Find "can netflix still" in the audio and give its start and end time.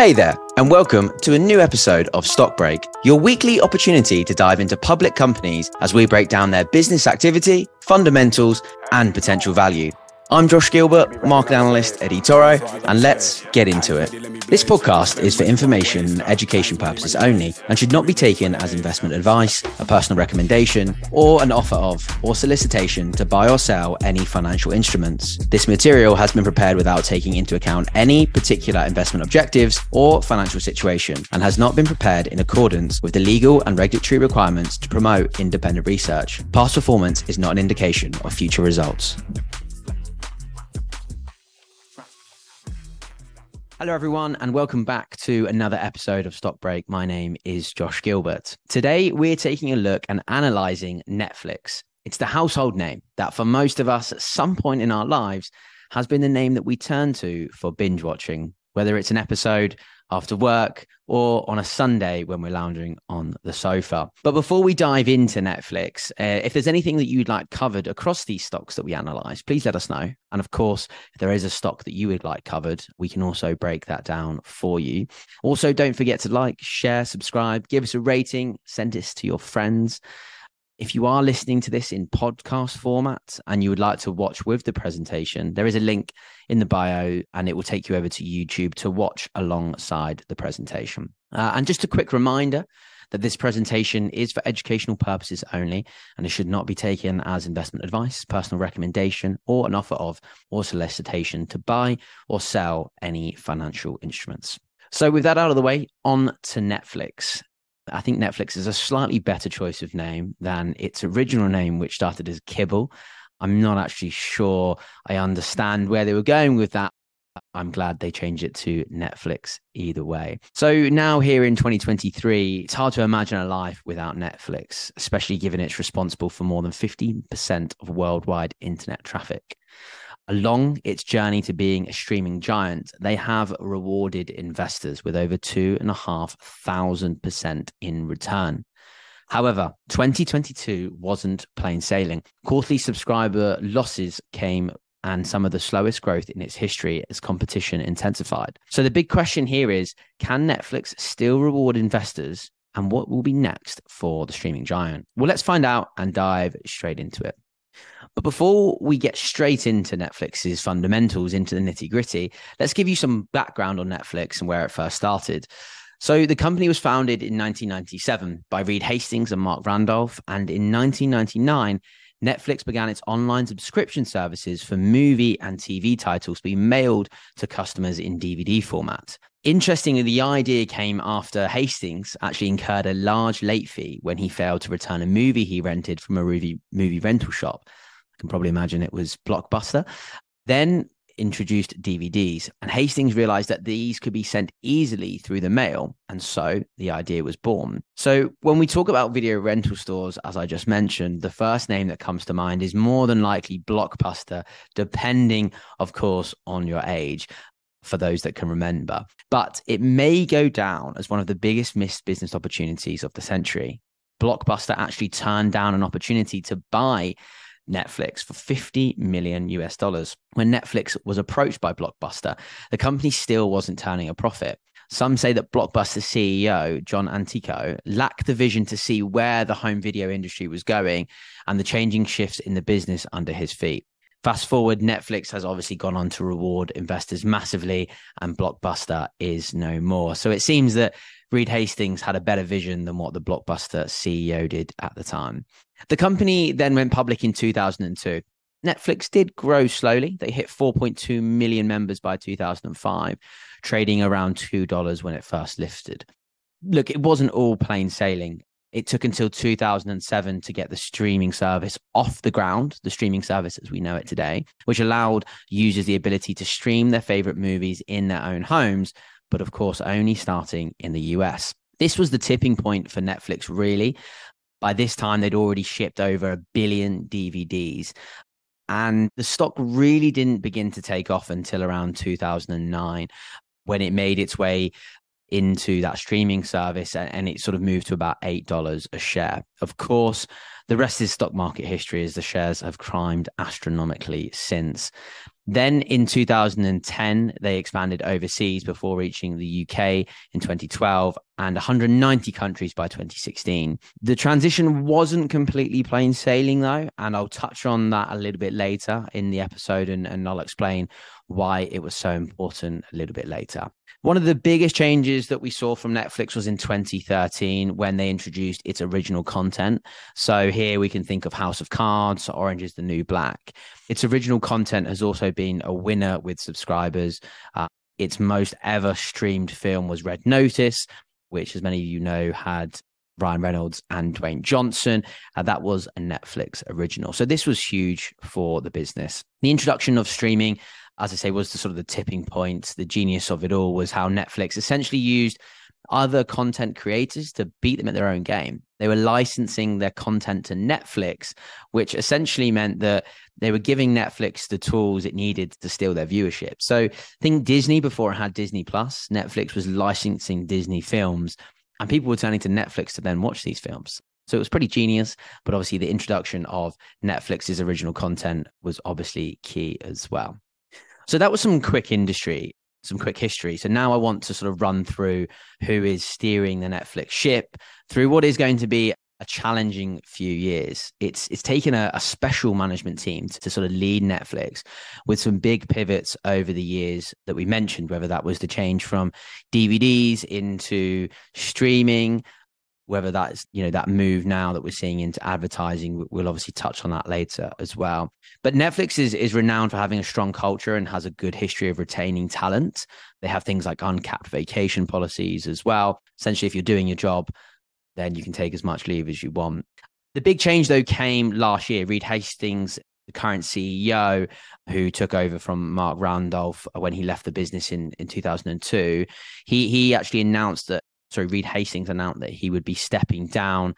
150.20-151.40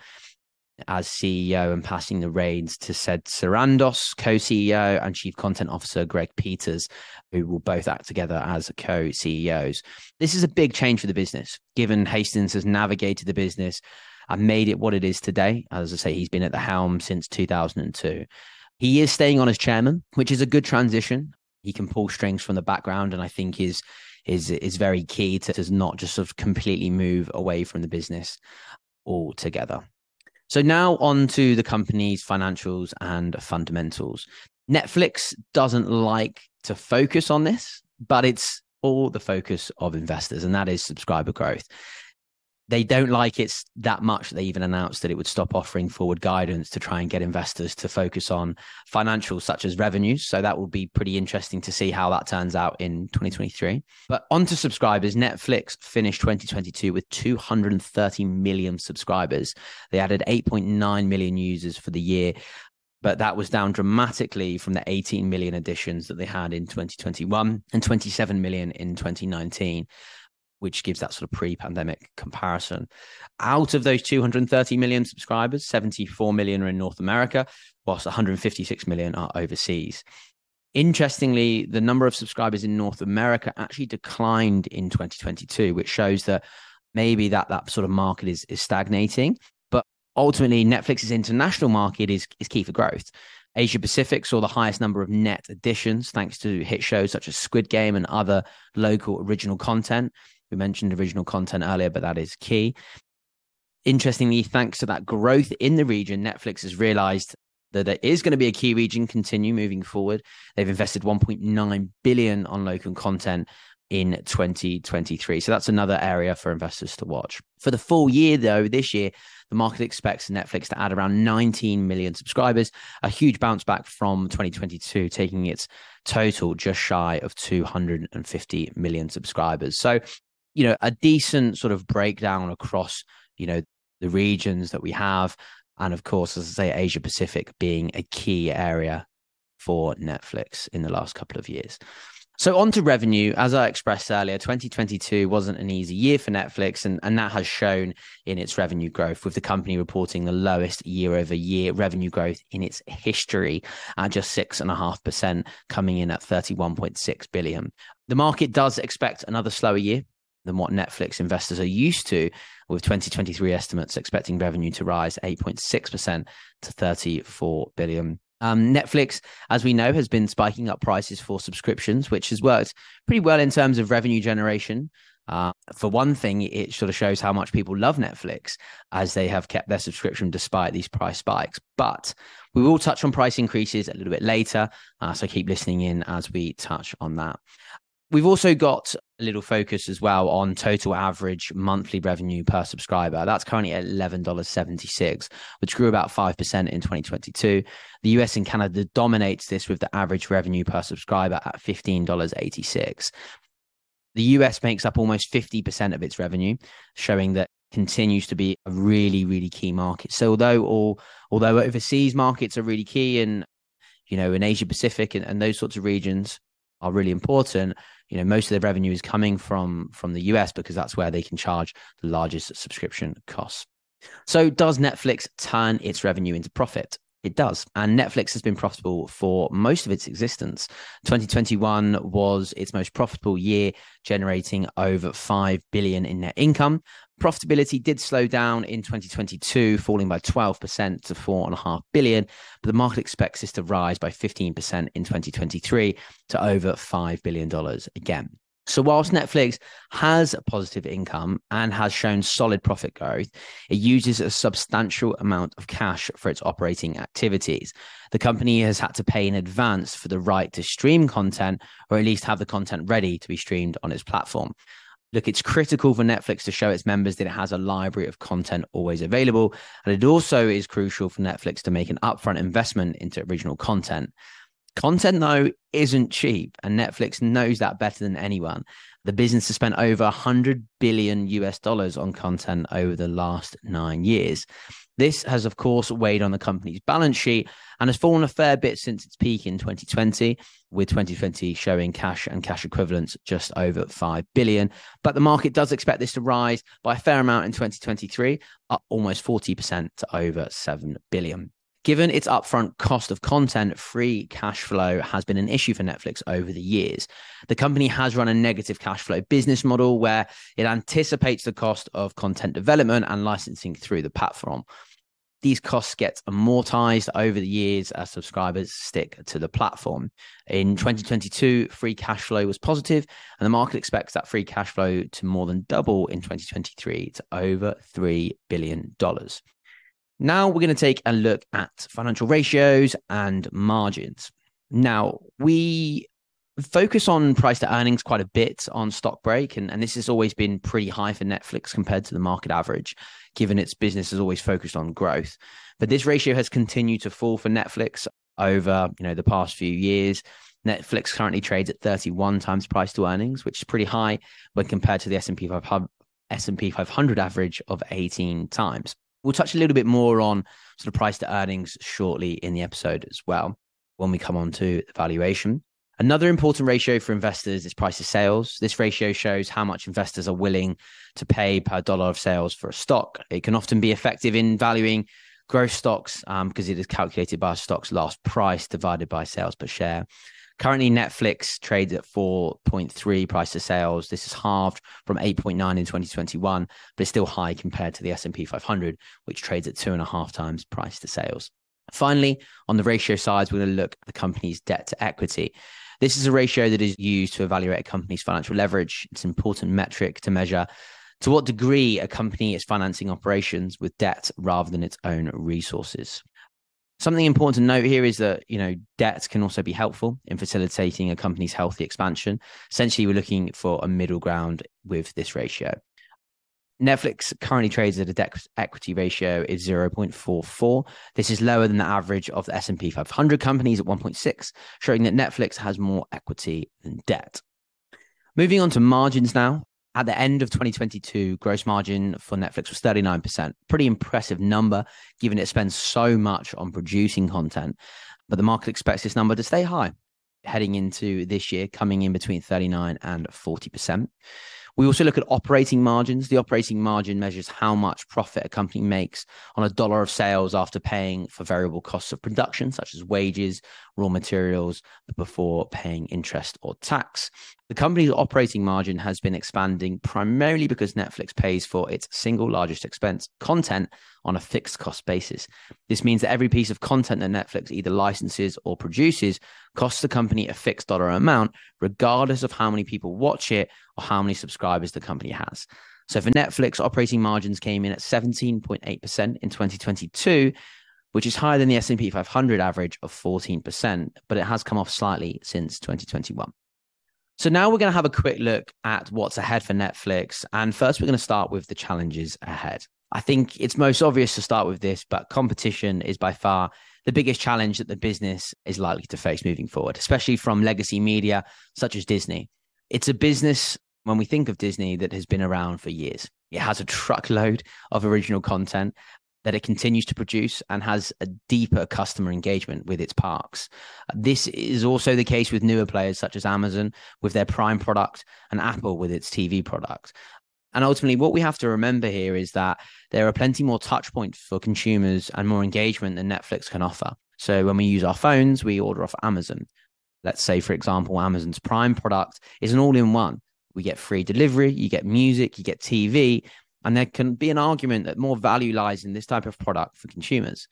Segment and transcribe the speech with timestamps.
[0.88, 6.30] as CEO and passing the reins to Ted Sarandos, co-CEO, and Chief Content Officer Greg
[6.36, 6.88] Peters,
[7.30, 9.82] who will both act together as co-CEOs.
[10.18, 13.80] This is a big change for the business, given Hastings has navigated the business
[14.28, 15.66] and made it what it is today.
[15.70, 18.24] As I say, he's been at the helm since 2002.
[18.78, 21.34] He is staying on as chairman, which is a good transition.
[21.62, 23.82] He can pull strings from the background, and I think is
[24.24, 27.88] is is very key to, to not just sort of completely move away from the
[27.88, 28.38] business
[29.06, 29.80] altogether.
[30.48, 34.26] So now on to the company's financials and fundamentals.
[34.70, 40.54] Netflix doesn't like to focus on this, but it's all the focus of investors, and
[40.54, 41.68] that is subscriber growth
[42.72, 44.30] they don't like it that much.
[44.30, 47.74] They even announced that it would stop offering forward guidance to try and get investors
[47.74, 48.56] to focus on
[48.90, 50.24] financials such as revenues.
[50.24, 53.82] So that will be pretty interesting to see how that turns out in 2023.
[54.08, 59.54] But onto subscribers, Netflix finished 2022 with 230 million subscribers.
[59.90, 62.32] They added 8.9 million users for the year
[63.02, 67.60] but that was down dramatically from the 18 million additions that they had in 2021
[67.72, 69.88] and 27 million in 2019
[70.62, 72.88] which gives that sort of pre-pandemic comparison.
[73.40, 77.46] Out of those 230 million subscribers, 74 million are in North America,
[77.84, 80.04] whilst 156 million are overseas.
[80.74, 86.44] Interestingly, the number of subscribers in North America actually declined in 2022, which shows that
[86.94, 89.36] maybe that that sort of market is is stagnating.
[89.70, 89.84] But
[90.16, 93.10] ultimately, Netflix's international market is is key for growth.
[93.54, 97.36] Asia Pacific saw the highest number of net additions thanks to hit shows such as
[97.36, 98.42] Squid Game and other
[98.76, 100.12] local original content.
[100.52, 102.76] We mentioned original content earlier, but that is key.
[103.84, 107.34] Interestingly, thanks to that growth in the region, Netflix has realized
[107.72, 110.22] that there is going to be a key region continue moving forward.
[110.54, 113.48] They've invested 1.9 billion on local content
[113.92, 115.40] in 2023.
[115.40, 117.40] So that's another area for investors to watch.
[117.60, 119.10] For the full year, though, this year,
[119.50, 122.70] the market expects Netflix to add around 19 million subscribers,
[123.02, 125.68] a huge bounce back from 2022, taking its
[126.06, 129.78] total just shy of 250 million subscribers.
[129.78, 130.00] So
[130.54, 133.04] you know, a decent sort of breakdown across,
[133.36, 133.62] you know,
[134.00, 135.36] the regions that we have.
[135.78, 139.06] And of course, as I say, Asia Pacific being a key area
[139.58, 141.78] for Netflix in the last couple of years.
[142.38, 146.84] So on to revenue, as I expressed earlier, 2022 wasn't an easy year for Netflix,
[146.84, 147.94] and, and that has shown
[148.26, 152.38] in its revenue growth, with the company reporting the lowest year over year revenue growth
[152.50, 153.62] in its history
[153.96, 157.70] at just six and a half percent, coming in at 31.6 billion.
[158.08, 160.02] The market does expect another slower year
[160.44, 162.30] than what Netflix investors are used to,
[162.68, 166.26] with 2023 estimates expecting revenue to rise 8.6%
[166.62, 168.18] to 34 billion.
[168.40, 169.20] Um, Netflix,
[169.50, 172.74] as we know, has been spiking up prices for subscriptions, which has worked
[173.06, 174.90] pretty well in terms of revenue generation.
[175.28, 178.56] Uh, for one thing, it sort of shows how much people love Netflix
[178.90, 181.60] as they have kept their subscription despite these price spikes.
[181.76, 182.14] But
[182.54, 184.68] we will touch on price increases a little bit later.
[185.00, 187.38] Uh, so keep listening in as we touch on that.
[188.12, 193.24] We've also got a little focus as well on total average monthly revenue per subscriber.
[193.24, 197.62] That's currently at $11.76, which grew about 5% in 2022.
[198.02, 203.10] The US and Canada dominates this with the average revenue per subscriber at $15.86.
[204.14, 206.58] The US makes up almost 50% of its revenue,
[206.94, 210.12] showing that continues to be a really, really key market.
[210.12, 211.00] So although all
[211.30, 213.46] although overseas markets are really key and
[214.08, 216.38] you know in Asia Pacific and, and those sorts of regions
[216.82, 217.76] are really important,
[218.08, 221.10] you know, most of the revenue is coming from from the US because that's where
[221.10, 223.66] they can charge the largest subscription costs.
[224.26, 226.98] So does Netflix turn its revenue into profit?
[227.22, 227.64] It does.
[227.76, 230.66] And Netflix has been profitable for most of its existence.
[231.04, 236.82] 2021 was its most profitable year, generating over 5 billion in net income.
[237.20, 242.26] Profitability did slow down in 2022, falling by 12% to 4.5 billion,
[242.60, 245.96] but the market expects this to rise by 15% in 2023
[246.30, 248.30] to over $5 billion again.
[248.66, 249.58] So, whilst Netflix
[249.90, 253.28] has a positive income and has shown solid profit growth,
[253.68, 257.72] it uses a substantial amount of cash for its operating activities.
[258.12, 261.98] The company has had to pay in advance for the right to stream content, or
[261.98, 264.52] at least have the content ready to be streamed on its platform.
[265.12, 268.18] Look, it's critical for Netflix to show its members that it has a library of
[268.18, 269.54] content always available.
[269.84, 274.12] And it also is crucial for Netflix to make an upfront investment into original content.
[274.74, 278.64] Content, though, isn't cheap, and Netflix knows that better than anyone.
[279.04, 284.04] The business has spent over 100 billion US dollars on content over the last nine
[284.04, 284.46] years.
[284.98, 287.48] This has, of course, weighed on the company's balance sheet
[287.80, 290.38] and has fallen a fair bit since its peak in 2020,
[290.70, 294.70] with 2020 showing cash and cash equivalents just over 5 billion.
[295.02, 298.38] But the market does expect this to rise by a fair amount in 2023,
[298.70, 301.50] up almost 40% to over 7 billion.
[301.84, 306.22] Given its upfront cost of content, free cash flow has been an issue for Netflix
[306.28, 307.08] over the years.
[307.48, 311.88] The company has run a negative cash flow business model where it anticipates the cost
[311.92, 314.62] of content development and licensing through the platform.
[315.40, 320.12] These costs get amortized over the years as subscribers stick to the platform.
[320.46, 323.04] In 2022, free cash flow was positive,
[323.40, 327.24] and the market expects that free cash flow to more than double in 2023 to
[327.32, 328.94] over $3 billion.
[330.18, 334.30] Now we're going to take a look at financial ratios and margins.
[334.70, 336.06] Now, we
[336.60, 340.08] focus on price to earnings quite a bit on stock break and, and this has
[340.08, 342.94] always been pretty high for netflix compared to the market average
[343.34, 345.36] given its business has always focused on growth.
[345.80, 348.06] But this ratio has continued to fall for netflix
[348.38, 350.22] over you know the past few years.
[350.66, 354.18] Netflix currently trades at 31 times price to earnings which is pretty high
[354.54, 355.88] when compared to the s&p 500
[356.30, 360.44] S&P 500 average of 18 times We'll touch a little bit more on
[360.78, 363.58] sort of price to earnings shortly in the episode as well
[363.96, 365.62] when we come on to the valuation.
[365.98, 368.56] Another important ratio for investors is price to sales.
[368.60, 370.76] This ratio shows how much investors are willing
[371.16, 373.20] to pay per dollar of sales for a stock.
[373.30, 375.06] It can often be effective in valuing
[375.48, 379.54] growth stocks um, because it is calculated by a stock's last price divided by sales
[379.54, 380.06] per share.
[380.58, 384.08] Currently, Netflix trades at 4.3 price to sales.
[384.08, 386.66] This is halved from 8.9 in 2021,
[386.96, 390.06] but it's still high compared to the S&P 500, which trades at two and a
[390.06, 391.50] half times price to sales.
[391.92, 395.52] Finally, on the ratio side, we're going to look at the company's debt to equity.
[396.00, 399.08] This is a ratio that is used to evaluate a company's financial leverage.
[399.12, 400.66] It's an important metric to measure
[401.22, 406.22] to what degree a company is financing operations with debt rather than its own resources.
[407.02, 410.36] Something important to note here is that you know debt can also be helpful in
[410.36, 412.38] facilitating a company's healthy expansion.
[412.70, 415.74] Essentially, we're looking for a middle ground with this ratio.
[416.80, 420.86] Netflix currently trades at a debt equity ratio is 0.44.
[421.16, 425.12] This is lower than the average of the S&P 500 companies at 1.6, showing that
[425.12, 427.42] Netflix has more equity than debt.
[428.36, 429.64] Moving on to margins now.
[429.94, 433.52] At the end of 2022, gross margin for Netflix was 39%.
[433.68, 434.84] Pretty impressive number,
[435.20, 437.76] given it spends so much on producing content.
[438.28, 439.92] But the market expects this number to stay high
[440.44, 444.08] heading into this year, coming in between 39 and 40%.
[444.74, 446.28] We also look at operating margins.
[446.28, 450.54] The operating margin measures how much profit a company makes on a dollar of sales
[450.54, 453.60] after paying for variable costs of production, such as wages,
[453.98, 454.82] raw materials,
[455.18, 457.30] before paying interest or tax.
[457.72, 462.84] The company's operating margin has been expanding primarily because Netflix pays for its single largest
[462.84, 463.88] expense, content,
[464.26, 465.48] on a fixed cost basis.
[465.88, 469.40] This means that every piece of content that Netflix either licenses or produces
[469.74, 474.04] costs the company a fixed dollar amount, regardless of how many people watch it or
[474.04, 475.66] how many subscribers the company has.
[476.10, 480.52] So for Netflix, operating margins came in at 17.8% in 2022,
[481.12, 484.90] which is higher than the S&P 500 average of 14%, but it has come off
[484.90, 486.52] slightly since 2021.
[487.42, 490.44] So now we're going to have a quick look at what's ahead for Netflix.
[490.52, 492.84] And first, we're going to start with the challenges ahead.
[493.10, 496.70] I think it's most obvious to start with this, but competition is by far
[497.04, 501.00] the biggest challenge that the business is likely to face moving forward, especially from legacy
[501.00, 501.42] media
[501.74, 502.48] such as Disney.
[502.90, 506.28] It's a business, when we think of Disney, that has been around for years.
[506.52, 508.94] It has a truckload of original content
[509.44, 513.68] that it continues to produce and has a deeper customer engagement with its parks.
[514.14, 518.24] This is also the case with newer players such as Amazon with their Prime product
[518.50, 520.12] and Apple with its TV product.
[520.74, 524.12] And ultimately, what we have to remember here is that there are plenty more touch
[524.12, 527.12] points for consumers and more engagement than Netflix can offer.
[527.38, 529.66] So when we use our phones, we order off Amazon.
[530.24, 533.40] Let's say, for example, Amazon's Prime product is an all in one.
[533.74, 536.44] We get free delivery, you get music, you get TV,
[536.84, 539.96] and there can be an argument that more value lies in this type of product
[539.96, 540.66] for consumers.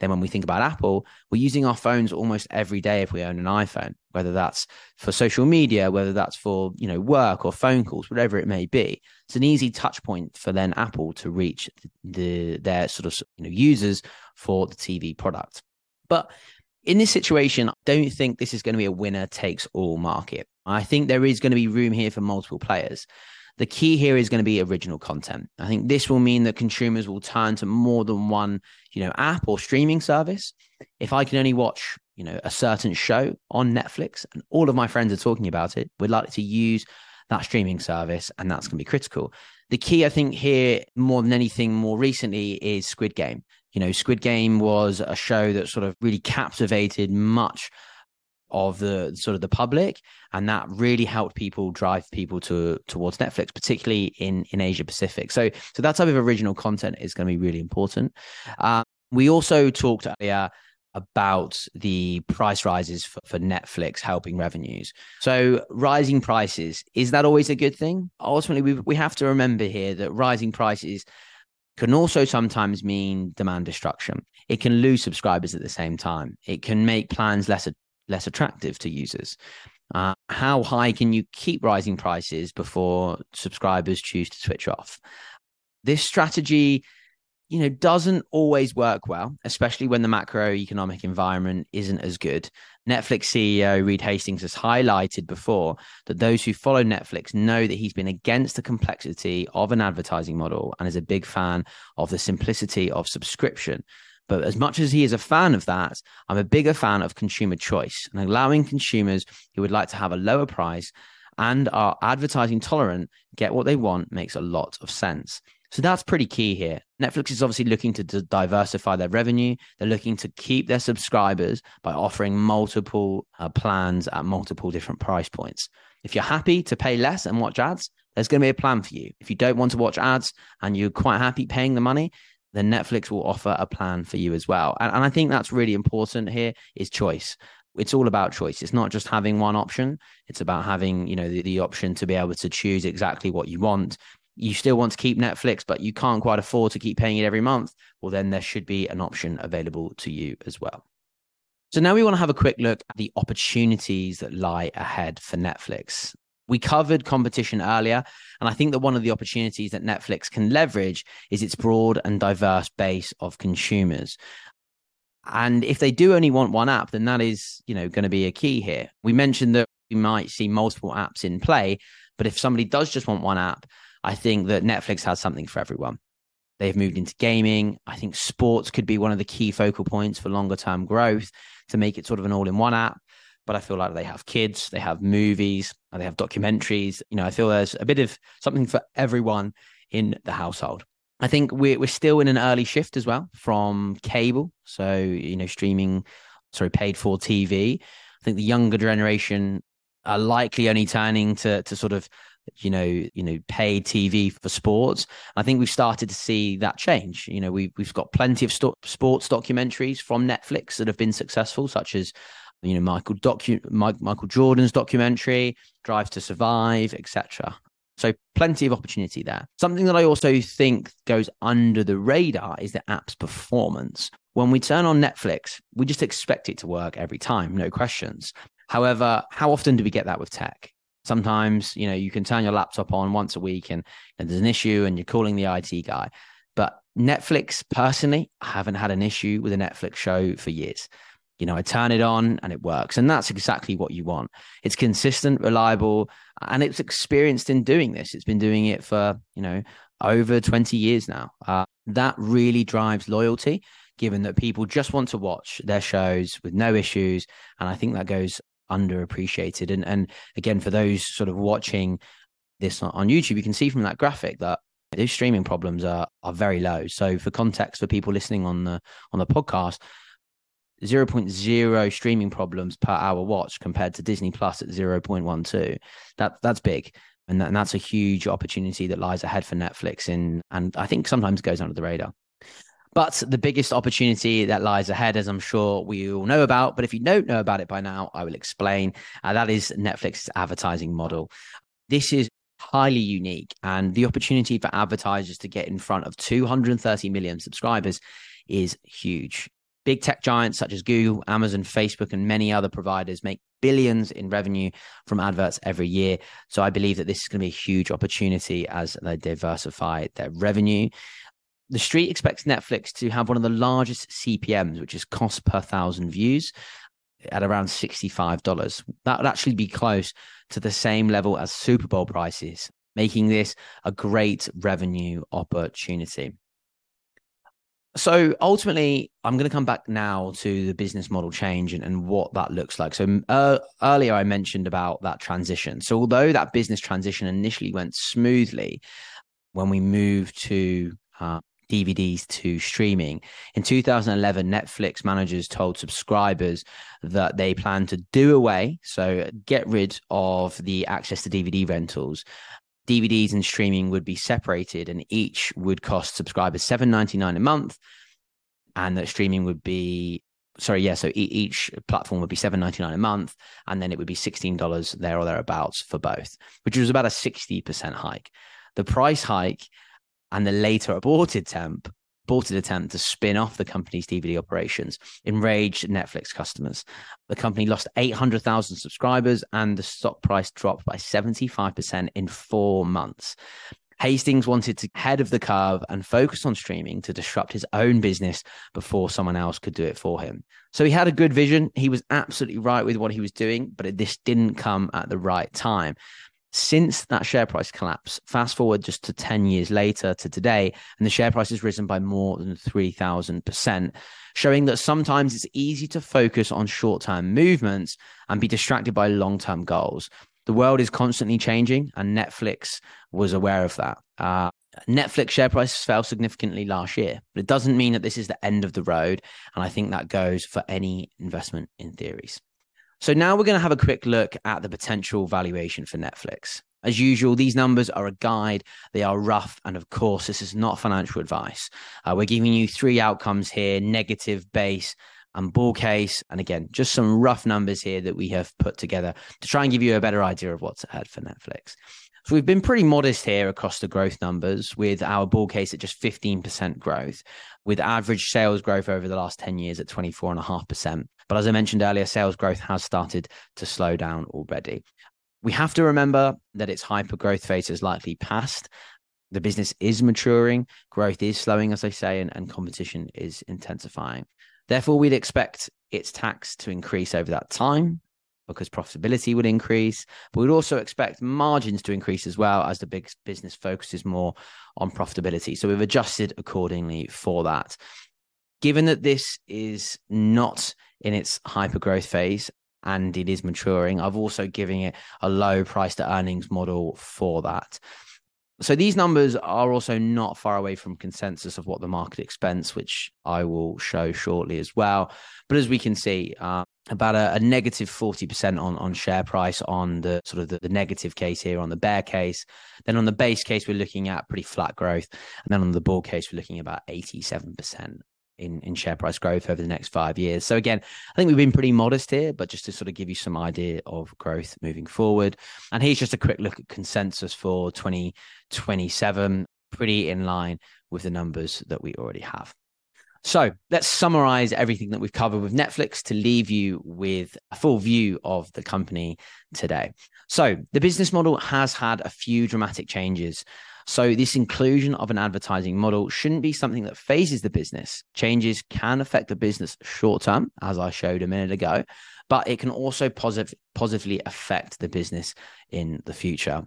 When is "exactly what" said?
142.84-143.48, 243.30-243.92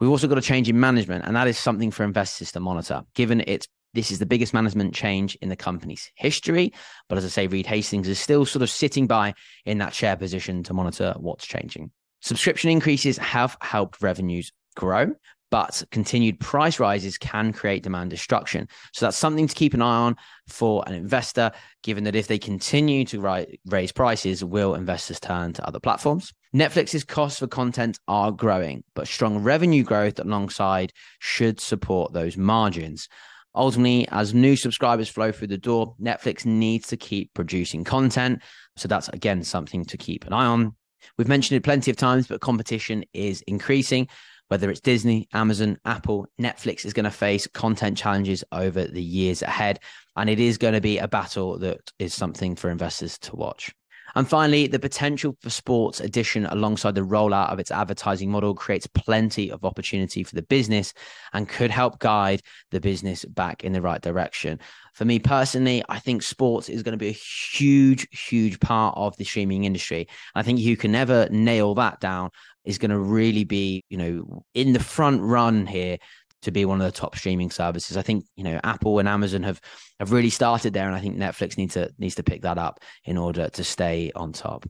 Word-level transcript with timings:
We've 0.00 0.10
also 0.10 0.26
got 0.26 0.38
a 0.38 0.42
change 0.42 0.68
in 0.68 0.80
management, 0.80 1.26
and 1.26 1.36
that 1.36 1.46
is 1.46 1.58
something 1.58 1.90
for 1.90 2.04
investors 2.04 2.52
to 2.52 2.60
monitor, 2.60 3.02
given 3.14 3.42
its 3.46 3.68
this 3.94 4.10
is 4.10 4.18
the 4.18 4.26
biggest 4.26 4.54
management 4.54 4.94
change 4.94 5.36
in 5.42 5.48
the 5.48 5.56
company's 5.56 6.10
history. 6.14 6.72
But 7.08 7.18
as 7.18 7.24
I 7.24 7.28
say, 7.28 7.46
Reed 7.46 7.66
Hastings 7.66 8.08
is 8.08 8.18
still 8.18 8.46
sort 8.46 8.62
of 8.62 8.70
sitting 8.70 9.06
by 9.06 9.34
in 9.64 9.78
that 9.78 9.92
chair 9.92 10.16
position 10.16 10.62
to 10.64 10.74
monitor 10.74 11.14
what's 11.18 11.46
changing. 11.46 11.90
Subscription 12.20 12.70
increases 12.70 13.18
have 13.18 13.56
helped 13.60 14.00
revenues 14.00 14.52
grow, 14.76 15.12
but 15.50 15.82
continued 15.90 16.40
price 16.40 16.80
rises 16.80 17.18
can 17.18 17.52
create 17.52 17.82
demand 17.82 18.08
destruction. 18.08 18.66
So 18.94 19.04
that's 19.04 19.18
something 19.18 19.46
to 19.46 19.54
keep 19.54 19.74
an 19.74 19.82
eye 19.82 19.96
on 19.96 20.16
for 20.48 20.82
an 20.86 20.94
investor, 20.94 21.50
given 21.82 22.04
that 22.04 22.14
if 22.14 22.28
they 22.28 22.38
continue 22.38 23.04
to 23.06 23.46
raise 23.66 23.92
prices, 23.92 24.42
will 24.42 24.74
investors 24.74 25.20
turn 25.20 25.52
to 25.52 25.66
other 25.66 25.80
platforms? 25.80 26.32
Netflix's 26.54 27.04
costs 27.04 27.40
for 27.40 27.46
content 27.46 27.98
are 28.08 28.32
growing, 28.32 28.82
but 28.94 29.08
strong 29.08 29.38
revenue 29.42 29.82
growth 29.82 30.18
alongside 30.18 30.92
should 31.18 31.60
support 31.60 32.14
those 32.14 32.38
margins. 32.38 33.08
Ultimately, 33.54 34.08
as 34.08 34.32
new 34.32 34.56
subscribers 34.56 35.08
flow 35.08 35.30
through 35.30 35.48
the 35.48 35.58
door, 35.58 35.94
Netflix 36.00 36.46
needs 36.46 36.88
to 36.88 36.96
keep 36.96 37.34
producing 37.34 37.84
content. 37.84 38.40
So 38.76 38.88
that's 38.88 39.08
again 39.08 39.42
something 39.44 39.84
to 39.86 39.96
keep 39.96 40.26
an 40.26 40.32
eye 40.32 40.46
on. 40.46 40.74
We've 41.18 41.28
mentioned 41.28 41.56
it 41.56 41.64
plenty 41.64 41.90
of 41.90 41.96
times, 41.96 42.26
but 42.26 42.40
competition 42.40 43.04
is 43.12 43.42
increasing. 43.42 44.08
Whether 44.48 44.70
it's 44.70 44.80
Disney, 44.80 45.28
Amazon, 45.32 45.78
Apple, 45.84 46.26
Netflix 46.40 46.84
is 46.84 46.92
going 46.92 47.04
to 47.04 47.10
face 47.10 47.46
content 47.46 47.96
challenges 47.96 48.44
over 48.52 48.84
the 48.84 49.02
years 49.02 49.42
ahead. 49.42 49.80
And 50.14 50.28
it 50.28 50.38
is 50.38 50.58
going 50.58 50.74
to 50.74 50.80
be 50.80 50.98
a 50.98 51.08
battle 51.08 51.58
that 51.60 51.90
is 51.98 52.12
something 52.12 52.54
for 52.54 52.70
investors 52.70 53.18
to 53.20 53.36
watch. 53.36 53.72
And 54.14 54.28
finally, 54.28 54.66
the 54.66 54.78
potential 54.78 55.36
for 55.40 55.50
sports 55.50 56.00
addition 56.00 56.46
alongside 56.46 56.94
the 56.94 57.02
rollout 57.02 57.52
of 57.52 57.58
its 57.58 57.70
advertising 57.70 58.30
model 58.30 58.54
creates 58.54 58.86
plenty 58.86 59.50
of 59.50 59.64
opportunity 59.64 60.22
for 60.22 60.34
the 60.34 60.42
business 60.42 60.92
and 61.32 61.48
could 61.48 61.70
help 61.70 61.98
guide 61.98 62.42
the 62.70 62.80
business 62.80 63.24
back 63.24 63.64
in 63.64 63.72
the 63.72 63.82
right 63.82 64.00
direction. 64.00 64.60
For 64.94 65.04
me 65.04 65.18
personally, 65.18 65.82
I 65.88 65.98
think 65.98 66.22
sports 66.22 66.68
is 66.68 66.82
going 66.82 66.92
to 66.92 66.98
be 66.98 67.08
a 67.08 67.12
huge, 67.12 68.06
huge 68.10 68.60
part 68.60 68.96
of 68.96 69.16
the 69.16 69.24
streaming 69.24 69.64
industry. 69.64 70.08
I 70.34 70.42
think 70.42 70.58
you 70.58 70.76
can 70.76 70.92
never 70.92 71.28
nail 71.30 71.74
that 71.76 72.00
down 72.00 72.30
is 72.64 72.78
going 72.78 72.90
to 72.90 72.98
really 72.98 73.44
be, 73.44 73.84
you 73.88 73.96
know, 73.96 74.44
in 74.54 74.72
the 74.72 74.80
front 74.80 75.20
run 75.20 75.66
here 75.66 75.98
to 76.42 76.50
be 76.50 76.64
one 76.64 76.80
of 76.80 76.84
the 76.84 76.98
top 76.98 77.16
streaming 77.16 77.50
services. 77.50 77.96
I 77.96 78.02
think 78.02 78.24
you 78.36 78.44
know 78.44 78.60
Apple 78.62 78.98
and 78.98 79.08
Amazon 79.08 79.42
have 79.42 79.60
have 79.98 80.12
really 80.12 80.30
started 80.30 80.72
there, 80.72 80.86
and 80.86 80.94
I 80.94 81.00
think 81.00 81.16
Netflix 81.16 81.56
needs 81.56 81.74
to 81.74 81.90
needs 81.98 82.16
to 82.16 82.22
pick 82.22 82.42
that 82.42 82.58
up 82.58 82.80
in 83.04 83.16
order 83.16 83.48
to 83.48 83.64
stay 83.64 84.12
on 84.14 84.32
top. 84.32 84.66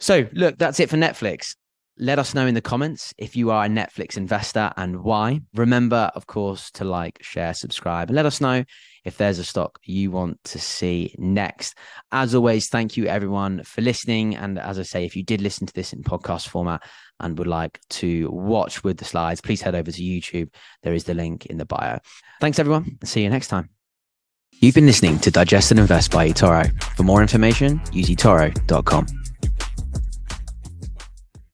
So 0.00 0.26
look, 0.32 0.58
that's 0.58 0.80
it 0.80 0.90
for 0.90 0.96
Netflix. 0.96 1.56
Let 1.96 2.18
us 2.18 2.34
know 2.34 2.46
in 2.46 2.54
the 2.54 2.60
comments 2.60 3.14
if 3.18 3.36
you 3.36 3.50
are 3.50 3.64
a 3.64 3.68
Netflix 3.68 4.16
investor 4.16 4.72
and 4.76 5.04
why. 5.04 5.40
Remember, 5.54 6.10
of 6.16 6.26
course, 6.26 6.72
to 6.72 6.84
like, 6.84 7.22
share, 7.22 7.54
subscribe, 7.54 8.08
and 8.08 8.16
let 8.16 8.26
us 8.26 8.40
know 8.40 8.64
if 9.04 9.16
there's 9.16 9.38
a 9.38 9.44
stock 9.44 9.78
you 9.84 10.10
want 10.10 10.42
to 10.44 10.58
see 10.58 11.14
next. 11.18 11.76
As 12.12 12.34
always, 12.34 12.68
thank 12.68 12.96
you 12.96 13.06
everyone 13.06 13.62
for 13.64 13.82
listening. 13.82 14.36
And 14.36 14.58
as 14.58 14.78
I 14.78 14.82
say, 14.82 15.04
if 15.04 15.16
you 15.16 15.22
did 15.22 15.40
listen 15.40 15.66
to 15.66 15.74
this 15.74 15.92
in 15.92 16.02
podcast 16.02 16.48
format 16.48 16.82
and 17.20 17.38
would 17.38 17.46
like 17.46 17.80
to 17.90 18.30
watch 18.30 18.82
with 18.82 18.98
the 18.98 19.04
slides, 19.04 19.40
please 19.40 19.62
head 19.62 19.74
over 19.74 19.90
to 19.90 20.02
YouTube. 20.02 20.48
There 20.82 20.94
is 20.94 21.04
the 21.04 21.14
link 21.14 21.46
in 21.46 21.58
the 21.58 21.66
bio. 21.66 21.98
Thanks 22.40 22.58
everyone. 22.58 22.98
See 23.04 23.22
you 23.22 23.30
next 23.30 23.48
time. 23.48 23.70
You've 24.60 24.74
been 24.74 24.86
listening 24.86 25.18
to 25.20 25.30
Digest 25.30 25.72
and 25.72 25.80
Invest 25.80 26.12
by 26.12 26.28
eToro. 26.28 26.82
For 26.96 27.02
more 27.02 27.22
information, 27.22 27.80
use 27.92 28.08
eToro.com. 28.08 29.23